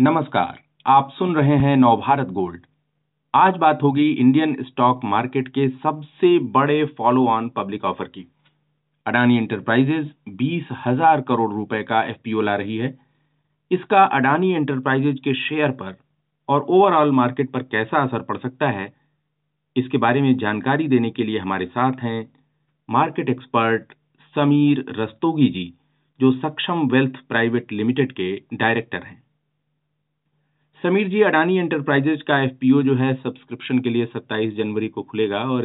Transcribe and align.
नमस्कार, 0.00 0.58
आप 0.86 1.10
सुन 1.12 1.34
रहे 1.36 1.56
हैं 1.58 1.76
नवभारत 1.76 2.28
गोल्ड। 2.28 2.60
आज 3.34 3.56
बात 3.56 3.82
होगी 3.82 4.08
इंडियन 4.12 4.56
स्टॉक 4.62 5.00
मार्केट 5.04 5.48
के 5.48 5.68
सबसे 5.68 6.38
बड़े 6.52 6.84
फॉलो 6.98 7.26
ऑन 7.28 7.48
पब्लिक 7.48 7.84
ऑफ़र 7.84 8.06
की। 8.06 8.26
अडानी 9.06 9.36
एंटरप्राइजेज 9.36 10.10
बीस 10.30 10.68
हज़ार 10.86 11.20
करोड़ 11.20 11.50
रुपए 11.52 11.82
का 11.82 12.02
एफपीओ 12.04 12.40
ला 12.40 12.56
रही 12.56 12.76
है। 12.76 12.94
इसका 13.70 14.04
अडानी 14.12 14.52
एंटरप्राइजेज 14.52 15.20
के 15.24 15.34
शेयर 15.36 15.70
पर 15.72 15.96
और 16.48 16.60
ओवरऑल 16.60 17.12
मार्केट 17.12 17.50
पर 17.50 17.62
कैसा 17.62 18.02
असर 18.02 18.22
पड़ 18.22 18.38
सकता 18.38 18.70
है, 18.70 18.92
इसके 19.76 19.98
बारे 19.98 20.22
में 20.22 20.36
जानकारी 20.38 20.88
देने 20.88 21.10
के 21.10 21.24
लिए 21.24 21.38
हमारे 21.38 21.66
साथ 21.68 22.02
हैं 22.02 22.28
मार्केट 22.88 23.30
एक्सपर्ट 23.30 23.92
समीर 24.34 24.84
रस्तोगी 24.98 25.48
जी, 25.48 25.72
जो 26.20 26.32
सक्षम 26.32 26.88
वेल्थ 26.88 27.26
प्राइवेट 27.28 27.72
लिमिटेड 27.72 28.12
के 28.12 28.36
डायरेक्टर 28.54 29.02
हैं। 29.02 29.22
समीर 30.84 31.08
जी, 31.08 31.20
अडानी 31.22 31.56
एंटरप्राइजेज 31.58 32.22
का 32.22 32.38
एफपीओ 32.42 32.82
जो 32.82 32.94
है 32.94 33.12
सब्सक्रिप्शन 33.14 33.78
के 33.78 33.90
लिए 33.90 34.06
27 34.08 34.54
जनवरी 34.56 34.88
को 34.88 35.02
खुलेगा 35.02 35.38
और 35.46 35.64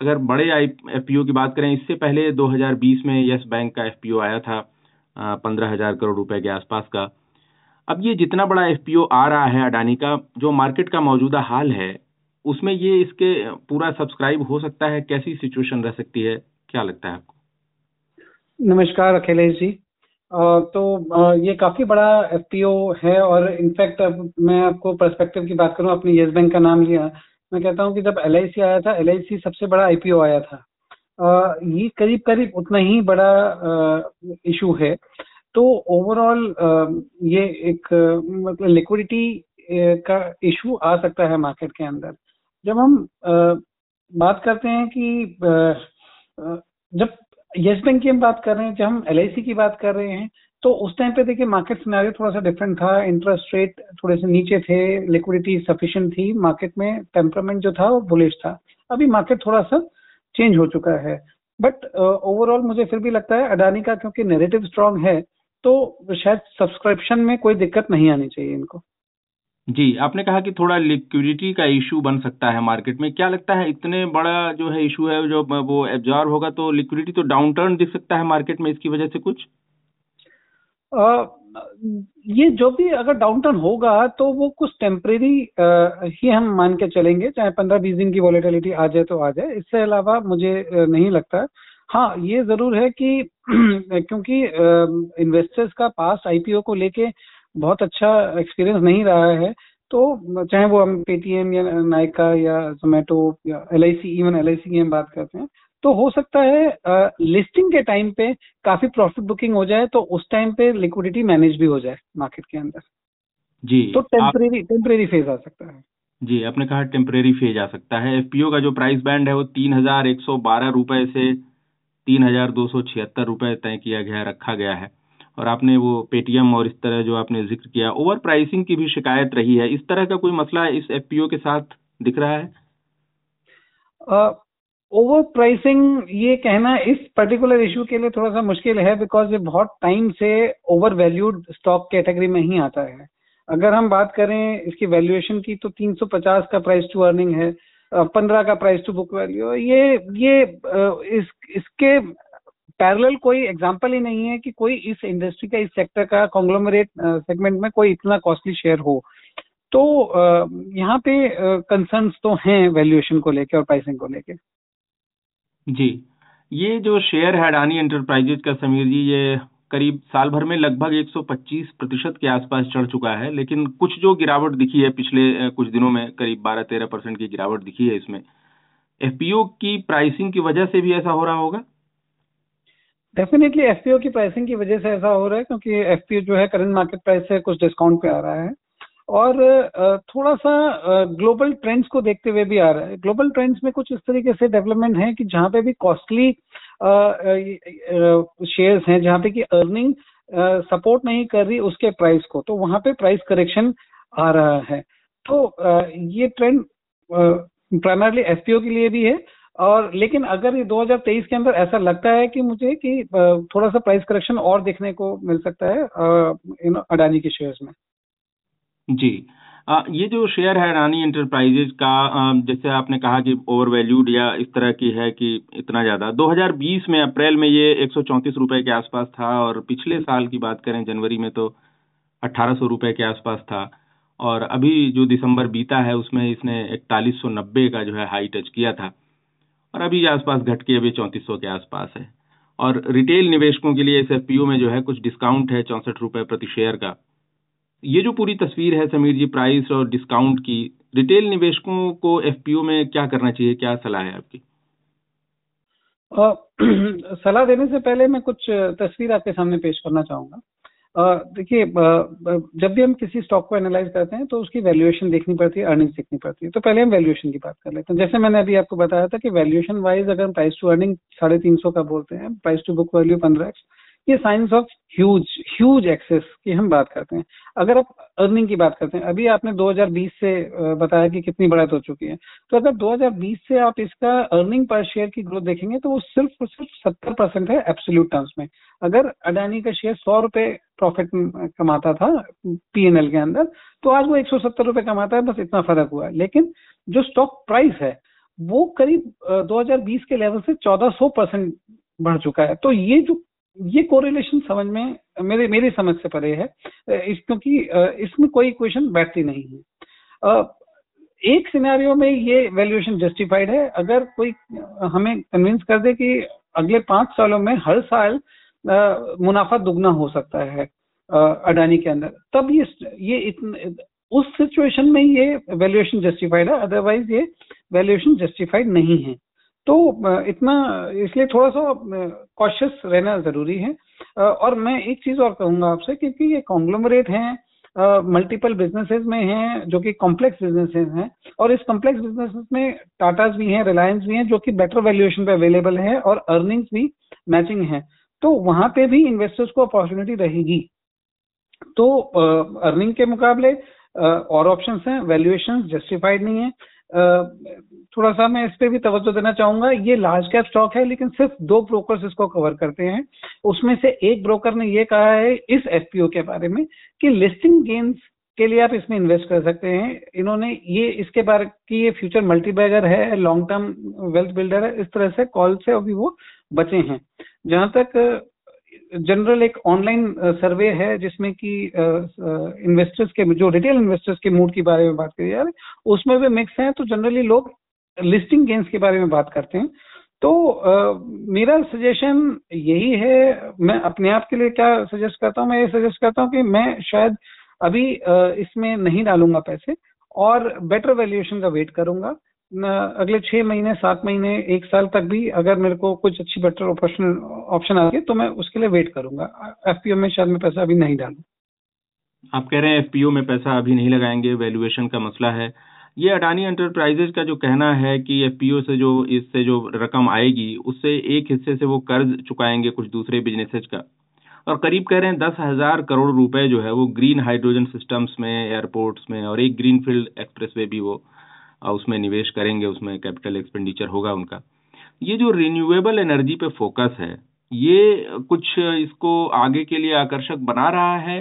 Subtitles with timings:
[0.00, 4.38] अगर बड़े एफपीओ की बात करें, इससे पहले 2020 में यस बैंक का एफपीओ आया
[4.40, 4.60] था
[5.44, 7.08] पंद्रह हज़ार करोड़ रुपए के आसपास का।
[7.88, 11.72] अब ये जितना बड़ा एफपीओ आ रहा है अडानी का, जो मार्केट का मौजूदा हाल
[11.72, 11.98] है,
[12.44, 13.34] उसमें ये इसके
[13.68, 15.00] पूरा सब्सक्राइब हो सकता है?
[15.02, 16.36] कैसी सिचुएशन रह सकती है?
[16.68, 17.34] क्या लगता है आपको?
[18.58, 19.70] नमस्कार, अखिलेश जी।
[20.32, 22.70] तो ये काफ़ी बड़ा एफपीओ
[23.02, 24.00] है और इनफैक्ट
[24.40, 27.10] मैं आपको पर्सपेक्टिव की बात करूँ अपनी येस बैंक का नाम लिया।
[27.52, 30.64] मैं कहता हूँ कि जब एलआईसी आया था एलआईसी सबसे बड़ा आईपीओ आया था।
[31.64, 33.30] ये करीब करीब उतना ही बड़ा
[34.46, 34.94] इशू है।
[35.54, 36.54] तो ओवरऑल
[37.32, 39.44] ये एक मतलब लिक्विडिटी
[40.06, 42.14] का इशू आ सकता है मार्केट के अंदर।
[42.64, 42.96] जब हम
[44.12, 45.36] बात करते हैं कि
[46.92, 47.16] जब
[47.58, 50.10] येस बैंक की हम बात कर रहे हैं जब हम एलआईसी की बात कर रहे
[50.10, 50.28] हैं
[50.62, 54.26] तो उस टाइम पे देखिए मार्केट सिनेरियो थोड़ा सा डिफरेंट था। इंटरेस्ट रेट थोड़े से
[54.26, 58.58] नीचे थे लिक्विडिटी सफिशिएंट थी मार्केट में टेम्परामेंट जो था वो बुलिश था।
[58.90, 59.78] अभी मार्केट थोड़ा सा
[60.34, 61.20] चेंज हो चुका है।
[61.60, 65.20] बट ओवरऑल uh, मुझे फिर भी लगता है अडानी का क्योंकि नेरेटिव स्ट्रांग है
[65.64, 65.74] तो
[66.14, 68.82] शायद सब्सक्रिप्शन में कोई दिक्कत नहीं आनी चाहिए इनको।
[69.68, 73.54] जी आपने कहा कि थोड़ा लिक्विडिटी का इशू बन सकता है मार्केट में। क्या लगता
[73.54, 77.52] है इतने बड़ा जो है इशू है जो वो एब्जॉर्व होगा तो लिक्विडिटी तो डाउन
[77.54, 79.46] टर्न दिख सकता है मार्केट में इसकी वजह से कुछ?
[80.92, 81.24] आ,
[82.28, 86.88] ये जो भी अगर डाउन टर्न होगा तो वो कुछ टेम्परेरी ही हम मान के
[86.88, 90.54] चलेंगे चाहे पंद्रह बीस दिन की वॉलेटिलिटी आ जाए तो आ जाए। इससे अलावा मुझे
[90.72, 91.46] नहीं लगता।
[91.90, 94.42] हाँ ये ज़रूर है कि क्योंकि
[95.22, 97.06] इन्वेस्टर्स का पास आईपीओ को लेके
[97.54, 99.52] बहुत अच्छा एक्सपीरियंस नहीं रहा है
[99.90, 104.90] तो चाहे वो हम पेटीएम या नायका या जोमेटो या LIC इवन LIC की हम
[104.90, 105.46] बात करते हैं
[105.84, 108.32] तो हो सकता है लिस्टिंग के टाइम पे
[108.64, 112.44] काफ़ी प्रॉफिट बुकिंग हो जाए तो उस टाइम पे लिक्विडिटी मैनेज भी हो जाए मार्केट
[112.46, 112.80] के अंदर।
[113.62, 115.82] जी तो टेम्परेरी टेम्परेरी फ़ेज़ आ सकता है।
[116.22, 119.44] जी आपने कहा टेम्परेरी फ़ेज़ आ सकता है। एफपीओ का जो प्राइस बैंड है वो
[119.52, 121.32] तीन हज़ार एक सौ बारह रुपए से
[122.06, 124.90] तीन हज़ार दो सौ छिहत्तर रुपए तय किया गया रखा गया है।
[125.38, 128.88] और आपने वो पेटीएम और इस तरह जो आपने ज़िक्र किया ओवर प्राइसिंग की भी
[128.88, 132.50] शिकायत रही है। इस तरह का कोई मसला इस एफपीओ के साथ दिख रहा है?
[134.92, 139.38] ओवर प्राइसिंग ये कहना इस पर्टिकुलर इशू के लिए थोड़ा सा मुश्किल है बिकॉज़ ये
[139.40, 140.32] बहुत टाइम से
[140.70, 143.06] ओवर वैल्यूड स्टॉक कैटेगरी में ही आता है।
[143.48, 147.50] अगर हम बात करें इसकी वैल्यूएशन की तो 350 का प्राइस टू अर्निंग है
[147.92, 149.80] पंद्रह का प्राइस टू बुक वैल्यू ये
[150.18, 150.42] ये
[151.18, 151.26] इस,
[151.56, 151.98] इसके
[152.82, 156.88] पैरेलल कोई एग्जांपल ही नहीं है कि कोई इस इंडस्ट्री का, इस सेक्टर का कॉन्ग्लोमरेट
[157.00, 159.02] सेगमेंट में कोई इतना कॉस्टली शेयर हो।
[159.72, 159.82] तो
[160.76, 161.12] यहाँ पे
[161.60, 164.34] कंसर्न्स तो हैं वैल्यूएशन को लेके और प्राइसिंग को लेके।
[165.66, 165.88] जी।
[166.52, 169.38] ये जो शेयर है अडानी एंटरप्राइजेज का, समीर जी, ये
[169.70, 174.14] करीब साल भर में लगभग 125 प्रतिशत के आसपास चढ़ चुका है, लेकिन कुछ जो
[174.14, 178.20] गिरावट दिखी है पिछले कुछ दिनों में, करीब 12-13 परसेंट की गिरावट दिखी है इसमें।
[179.00, 181.62] एफपीओ की प्राइसिंग की वजह से भी ऐसा हो रहा होगा?
[183.16, 186.46] डेफिनेटली एफपीओ की प्राइसिंग की वजह से ऐसा हो रहा है क्योंकि एफपीओ जो है
[186.48, 188.50] करंट मार्केट प्राइस से कुछ डिस्काउंट पे आ रहा है।
[189.10, 190.52] और थोड़ा सा
[191.14, 194.32] ग्लोबल ट्रेंड्स को देखते हुए भी आ रहा है। ग्लोबल ट्रेंड्स में कुछ इस तरीके
[194.32, 196.30] से डेवलपमेंट है कि जहाँ पे भी कॉस्टली
[198.46, 199.94] शेयर्स हैं, जहाँ पे कि अर्निंग
[200.64, 203.72] सपोर्ट नहीं कर रही उसके प्राइस को तो वहाँ पे प्राइस करेक्शन
[204.18, 204.80] आ रहा है।
[205.26, 205.54] तो
[206.12, 206.64] ये ट्रेंड
[207.10, 209.16] प्राइमरली एफपीओ के लिए भी है।
[209.58, 213.02] और लेकिन अगर ये 2023 के अंदर ऐसा लगता है कि मुझे कि
[213.54, 215.82] थोड़ा सा प्राइस करेक्शन और देखने को मिल सकता है
[216.66, 217.72] इन अडानी के शेयर्स में?
[218.88, 219.26] जी।
[219.68, 224.32] आ, ये जो शेयर है अडानी इंटरप्राइजेज का जैसे आपने कहा कि ओवर वैल्यूड या
[224.36, 227.98] इस तरह की है कि इतना ज़्यादा। 2020 में अप्रैल में ये एक
[228.38, 231.46] रुपए के आसपास था और पिछले साल की बात करें जनवरी में तो
[232.22, 233.70] अठारह सौ रुपए के आसपास था।
[234.20, 237.22] और अभी जो दिसंबर बीता है उसमें इसने इकतालीस
[237.68, 238.90] का जो है हाई टच किया था।
[239.74, 242.14] और अभी आसपास घट के अभी चौंतीस के आसपास है।
[242.58, 246.24] और रिटेल निवेशकों के लिए इस एफपीओ में जो है कुछ डिस्काउंट है चौंसठ रुपए
[246.24, 246.96] प्रति शेयर का।
[247.84, 252.62] ये जो पूरी तस्वीर है समीर जी प्राइस और डिस्काउंट की रिटेल निवेशकों को एफपीओ
[252.62, 254.42] में क्या करना चाहिए, क्या सलाह है आपकी?
[257.14, 260.40] सलाह देने से पहले मैं कुछ तस्वीर आपके सामने पेश करना चाहूँगा।
[260.96, 265.60] देखिए जब भी हम किसी स्टॉक को एनालाइज करते हैं तो उसकी वैल्यूएशन देखनी पड़ती
[265.60, 268.18] है अर्निंग्स देखनी पड़ती है। तो पहले हम वैल्यूएशन की बात कर लेते हैं। जैसे
[268.18, 271.56] मैंने अभी आपको बताया था कि वैल्यूएशन वाइज अगर हम प्राइस टू अर्निंग साढ़े तीन
[271.56, 273.64] सौ का बोलते हैं प्राइस टू बुक वैल्यू पंद्रह एक्स
[274.08, 274.66] ये signs of
[274.96, 277.24] huge huge excess की हम बात करते हैं।
[277.56, 281.72] अगर आप अर्निंग की बात करते हैं, अभी आपने 2020 से बताया कि कितनी बढ़त
[281.72, 282.16] हो चुकी है।
[282.50, 286.42] तो अगर 2020 से आप इसका अर्निंग पर शेयर की ग्रोथ देखेंगे तो वो सिर्फ़
[286.42, 288.48] और सिर्फ़ सत्तर परसेंट है एब्सोल्यूट टर्म्स में।
[288.82, 290.46] अगर अडानी का शेयर सौ रुपए
[290.78, 291.10] प्रॉफिट
[291.58, 292.10] कमाता था
[292.46, 293.50] पीएनएल के अंदर
[293.82, 296.52] तो आज वो एक सौ सत्तर कमाता है, बस इतना फ़र्क हुआ है। लेकिन
[296.88, 297.98] जो स्टॉक प्राइस है,
[298.38, 299.12] वो करीब
[299.48, 301.54] 2020 के लेवल से 1400 परसेंट
[302.00, 303.22] बढ़ चुका है। तो ये जो
[303.58, 306.44] ये कोरिलेशन समझ में मेरे मेरी समझ से परे है।
[307.10, 307.58] इस क्योंकि
[308.04, 310.42] इसमें कोई इक्वेशन बैठती नहीं है।
[311.22, 314.32] एक सिनेरियो में ये वैल्यूएशन जस्टिफाइड है। अगर कोई
[314.92, 316.14] हमें कन्विंस कर दे कि
[316.56, 318.20] अगले पाँच सालों में हर साल
[319.20, 320.68] मुनाफा दुगना हो सकता है
[321.10, 322.64] अडानी के अंदर तब ये
[323.00, 323.76] ये इतन,
[324.12, 327.26] उस सिचुएशन में ये वैल्यूएशन जस्टिफाइड है। अदरवाइज़ ये
[327.72, 329.14] वैल्यूएशन जस्टिफाइड नहीं है।
[329.66, 329.74] तो
[330.28, 330.54] इतना,
[331.04, 331.72] इसलिए थोड़ा सा
[332.38, 333.74] कॉशियस रहना ज़रूरी है।
[334.18, 337.38] और मैं एक चीज़ और कहूँगा आपसे, क्योंकि ये कॉन्ग्लोमरेट हैं
[338.06, 343.36] मल्टीपल बिजनेसेस में हैं, जो कि कॉम्प्लेक्स बिजनेसेस हैं, और इस कॉम्प्लेक्स बिजनेसेस में टाटाज
[343.36, 346.90] भी हैं रिलायंस भी हैं, जो कि बेटर वैल्यूएशन पे अवेलेबल है, और अर्निंग्स भी
[347.28, 347.80] मैचिंग है।
[348.22, 350.60] तो वहाँ पे भी इन्वेस्टर्स को अपॉर्चुनिटी रहेगी।
[351.76, 351.86] तो
[352.64, 353.52] अर्निंग के मुकाबले
[353.94, 356.50] और ऑप्शंस हैं वैल्यूएशन जस्टिफाइड नहीं है।
[356.92, 361.08] थोड़ा सा मैं इस पर भी तवज्जो देना चाहूँगा। ये लार्ज कैप स्टॉक है, लेकिन
[361.08, 363.04] सिर्फ़ दो ब्रोकर्स इसको कवर करते हैं।
[363.44, 366.64] उसमें से एक ब्रोकर ने ये कहा है इस एफपीओ के बारे में
[367.00, 367.96] कि लिस्टिंग गेन्स
[368.38, 372.20] के लिए आप इसमें इन्वेस्ट कर सकते हैं। इन्होंने ये, इसके बारे, की ये फ्यूचर
[372.20, 373.64] मल्टीबैगर है, लॉन्ग टर्म
[374.12, 376.16] वेल्थ बिल्डर है, इस तरह से कॉल से अभी वो
[376.52, 377.00] बचे हैं।
[377.46, 377.92] जहाँ तक
[378.92, 384.62] जनरल एक ऑनलाइन सर्वे है जिसमें कि इन्वेस्टर्स के जो रिटेल इन्वेस्टर्स के मूड के
[384.62, 387.50] बारे में बात करी जा रही है उसमें भी मिक्स है तो जनरली लोग
[387.98, 389.68] लिस्टिंग गेंस के बारे में बात करते हैं।
[390.22, 390.92] तो आ,
[391.32, 395.66] मेरा सजेशन यही है मैं अपने आप के लिए क्या सजेस्ट करता हूँ मैं ये
[395.68, 397.16] सजेस्ट करता हूँ कि मैं शायद
[397.60, 399.74] अभी आ, इसमें नहीं डालूँगा पैसे
[400.16, 402.14] और बेटर वैल्यूएशन का वेट करूँगा।
[402.52, 406.64] अगले छह महीने, सात महीने, एक साल तक भी अगर मेरे को कुछ अच्छी बेटर
[406.64, 407.16] ऑप्शन
[407.50, 409.24] ऑप्शन आ गए तो मैं उसके लिए वेट करूँगा।
[409.68, 411.22] एफपीओ में शायद मैं पैसा अभी नहीं डालू।
[412.32, 415.52] आप कह रहे हैं एफपीओ में पैसा अभी नहीं लगाएँगे वैल्यूएशन का मसला है।
[415.96, 420.54] ये अडानी एंटरप्राइजेज का जो कहना है कि एफपीओ से जो, इससे जो रकम आएगी,
[420.56, 423.82] उससे एक हिस्से से वो कर्ज चुकाएँगे कुछ दूसरे बिजनेसेज का।
[424.46, 428.16] और करीब कह रहे हैं दस हज़ार करोड़ रुपए जो है वो ग्रीन हाइड्रोजन सिस्टम्स
[428.20, 431.02] में एयरपोर्ट्स में और एक ग्रीन फ़ील्ड एक्सप्रेस वे भी वो।
[431.70, 434.42] उसमें निवेश करेंगे उसमें कैपिटल एक्सपेंडिचर होगा उनका।
[435.02, 437.12] ये जो रिन्यूएबल एनर्जी पे फोकस है
[437.52, 441.18] ये कुछ इसको आगे के लिए आकर्षक बना रहा है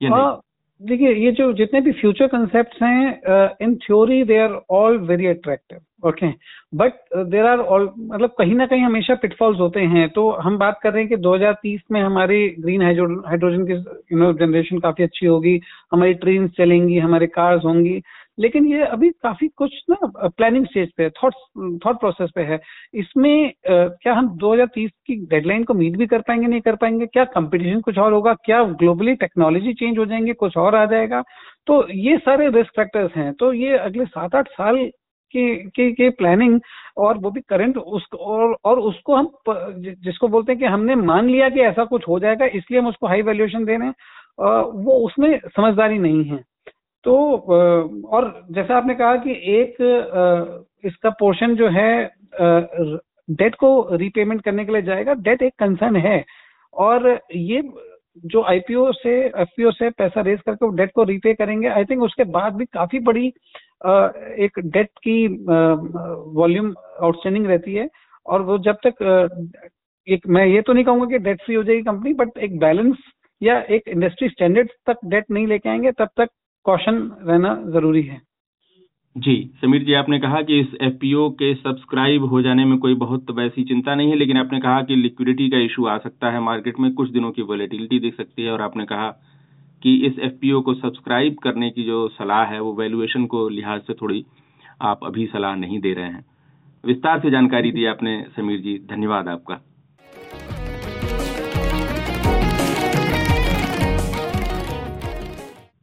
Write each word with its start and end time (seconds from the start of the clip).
या 0.00 0.08
नहीं? 0.08 0.18
हाँ, 0.18 0.40
देखिए 0.80 1.12
ये 1.16 1.30
जो 1.32 1.52
जितने 1.52 1.80
भी 1.80 1.92
फ्यूचर 1.92 2.26
कंसेप्ट 2.26 2.82
हैं 2.82 3.56
in 3.62 3.74
theory 3.76 4.22
they 4.24 4.38
are 4.38 4.60
all 4.70 4.98
very 5.08 5.26
attractive 5.26 6.08
okay 6.08 6.26
but 6.74 6.92
there 7.26 7.46
are 7.46 7.58
all 7.58 7.88
मतलब 7.98 8.34
कहीं 8.38 8.54
ना 8.54 8.66
कहीं 8.66 8.82
हमेशा 8.82 9.14
पिटफॉल्स 9.14 9.60
होते 9.60 9.80
हैं। 9.82 10.08
तो 10.08 10.30
हम 10.32 10.58
बात 10.58 10.78
कर 10.82 10.92
रहे 10.92 11.02
हैं 11.02 11.08
कि 11.08 11.16
2030 11.16 11.80
में 11.92 12.00
हमारी 12.00 12.48
ग्रीन 12.58 12.82
हाइड्रोजन 12.82 13.64
की 13.66 13.74
जनरेशन 14.38 14.78
काफ़ी 14.78 15.04
अच्छी 15.04 15.26
होगी 15.26 15.60
हमारी 15.92 16.14
ट्रेन 16.16 16.48
चलेंगी 16.58 16.98
हमारे 16.98 17.26
कार्स 17.28 17.64
होंगी। 17.64 18.00
लेकिन 18.38 18.66
ये 18.66 18.82
अभी 18.86 19.10
काफ़ी 19.22 19.48
कुछ 19.56 19.74
ना 19.90 20.28
प्लानिंग 20.28 20.66
स्टेज 20.66 20.90
पे 20.96 21.08
थॉट 21.12 21.34
थॉट 21.86 22.00
प्रोसेस 22.00 22.30
पे 22.34 22.42
है। 22.42 22.60
इसमें 22.94 23.52
क्या 23.66 24.14
हम 24.14 24.28
2030 24.38 24.90
की 25.06 25.16
डेडलाइन 25.26 25.64
को 25.64 25.74
मीट 25.74 25.96
भी 25.98 26.06
कर 26.06 26.20
पाएँगे 26.28 26.46
नहीं 26.46 26.60
कर 26.60 26.76
पाएँगे? 26.76 27.06
क्या 27.06 27.24
कंपटीशन 27.26 27.80
कुछ 27.80 27.98
और 27.98 28.12
होगा? 28.12 28.34
क्या 28.44 28.62
ग्लोबली 28.74 29.14
टेक्नोलॉजी 29.16 29.72
चेंज 29.74 29.98
हो 29.98 30.06
जाएँगे? 30.06 30.32
कुछ 30.34 30.56
और 30.56 30.74
आ 30.76 30.84
जाएगा? 30.86 31.22
तो 31.66 31.86
ये 31.90 32.16
सारे 32.18 32.48
रिस्क 32.50 32.72
फैक्टर्स 32.76 33.16
हैं। 33.16 33.32
तो 33.34 33.52
ये 33.52 33.76
अगले 33.78 34.04
सात 34.06 34.34
आठ 34.34 34.48
साल 34.50 34.76
की 35.34 35.54
की, 35.66 35.92
की 35.92 36.08
प्लानिंग 36.10 36.60
और 36.98 37.18
वो 37.18 37.30
भी 37.30 37.40
करंट 37.48 37.76
उस 37.78 38.06
और 38.14 38.56
और 38.64 38.78
उसको 38.80 39.14
हम 39.16 39.30
जिसको 40.04 40.28
बोलते 40.28 40.52
हैं 40.52 40.58
कि 40.60 40.66
हमने 40.66 40.94
मान 40.96 41.28
लिया 41.28 41.48
कि 41.48 41.60
ऐसा 41.62 41.84
कुछ 41.86 42.08
हो 42.08 42.18
जाएगा 42.20 42.46
इसलिए 42.54 42.80
हम 42.80 42.86
उसको 42.88 43.06
हाई 43.06 43.22
वैल्यूएशन 43.22 43.64
दे 43.64 43.76
रहे 43.76 43.86
हैं 43.88 43.94
वो 44.84 44.92
उसमें 45.06 45.38
समझदारी 45.48 45.98
नहीं 45.98 46.24
है। 46.24 46.42
तो 47.04 47.14
और 48.08 48.30
जैसा 48.52 48.76
आपने 48.76 48.94
कहा 48.94 49.16
कि 49.16 49.32
एक 49.52 49.76
इसका 50.84 51.10
पोर्शन 51.20 51.54
जो 51.56 51.68
है 51.70 51.90
डेट 53.30 53.54
को 53.54 53.96
रीपेमेंट 53.96 54.42
करने 54.44 54.64
के 54.64 54.72
लिए 54.72 54.82
जाएगा, 54.82 55.14
डेट 55.14 55.42
एक 55.42 55.52
कंसर्न 55.58 55.96
है। 55.96 56.24
और 56.74 57.08
ये 57.34 57.62
जो 58.24 58.42
आईपीओ 58.42 58.90
से 58.92 59.10
एफपीओ 59.26 59.70
से 59.70 59.90
पैसा 59.90 60.20
रेज 60.20 60.40
करके 60.46 60.70
डेट 60.76 60.92
को 60.94 61.04
रीपे 61.04 61.34
करेंगे 61.34 61.68
आई 61.68 61.84
थिंक 61.84 62.02
उसके 62.02 62.24
बाद 62.30 62.54
भी 62.56 62.64
काफ़ी 62.66 62.98
बड़ी 63.00 63.26
एक 64.44 64.58
डेट 64.66 64.88
की 64.98 65.26
वॉल्यूम 66.36 66.74
आउटस्टैंडिंग 67.02 67.46
रहती 67.46 67.74
है। 67.74 67.88
और 68.26 68.42
वो 68.42 68.58
जब 68.58 68.76
तक 68.86 68.94
एक, 70.08 70.26
मैं 70.26 70.46
ये 70.46 70.60
तो 70.62 70.72
नहीं 70.72 70.84
कहूँगा 70.84 71.06
कि 71.06 71.18
डेट 71.20 71.42
फ्री 71.44 71.54
हो 71.54 71.62
जाएगी 71.62 71.82
कंपनी 71.82 72.12
बट 72.14 72.38
एक 72.38 72.58
बैलेंस 72.58 72.96
या 73.40 73.58
एक 73.70 73.88
इंडस्ट्री 73.88 74.28
स्टैंडर्ड 74.28 74.70
तक 74.86 74.98
डेट 75.04 75.30
नहीं 75.30 75.46
लेके 75.46 75.68
आएँगे, 75.68 75.92
तब 75.92 76.08
तक 76.16 76.28
कॉशन 76.68 76.96
रहना 77.22 77.54
ज़रूरी 77.66 78.02
है। 78.02 78.20
जी, 79.16 79.50
समीर 79.60 79.84
जी, 79.84 79.92
आपने 79.92 80.18
कहा 80.18 80.42
कि 80.42 80.58
इस 80.60 80.74
एफपीओ 80.80 81.28
के 81.30 81.54
सब्सक्राइब 81.54 82.24
हो 82.24 82.42
जाने 82.42 82.64
में 82.64 82.78
कोई 82.78 82.94
बहुत 82.94 83.30
वैसी 83.30 83.64
चिंता 83.64 83.94
नहीं 83.94 84.10
है, 84.10 84.16
लेकिन 84.16 84.36
आपने 84.36 84.60
कहा 84.60 84.82
कि 84.82 84.96
लिक्विडिटी 84.96 85.48
का 85.48 85.58
इशू 85.58 85.86
आ 85.86 85.98
सकता 85.98 86.30
है 86.30 86.40
मार्केट 86.40 86.80
में, 86.80 86.94
कुछ 86.94 87.10
दिनों 87.10 87.30
की 87.30 87.42
वॉलेटिलिटी 87.42 87.98
दिख 87.98 88.16
सकती 88.16 88.42
है, 88.42 88.50
और 88.50 88.62
आपने 88.62 88.84
कहा 88.84 89.08
कि 89.82 89.94
इस 90.06 90.18
एफपीओ 90.18 90.60
को 90.60 90.74
सब्सक्राइब 90.74 91.36
करने 91.42 91.70
की 91.70 91.84
जो 91.84 92.08
सलाह 92.08 92.44
है, 92.44 92.60
वो 92.60 92.74
वैल्यूएशन 92.74 93.26
को 93.26 93.48
लिहाज 93.48 93.80
से 93.80 93.94
थोड़ी 93.94 94.24
आप 94.82 95.04
अभी 95.04 95.26
सलाह 95.26 95.54
नहीं 95.54 95.80
दे 95.80 95.94
रहे 95.94 96.04
हैं। 96.04 96.24
विस्तार 96.84 97.20
से 97.20 97.30
जानकारी 97.30 97.72
दी 97.72 97.84
आपने, 97.84 98.26
समीर 98.36 98.60
जी, 98.60 98.78
धन्यवाद 98.90 99.28
आपका। 99.28 99.60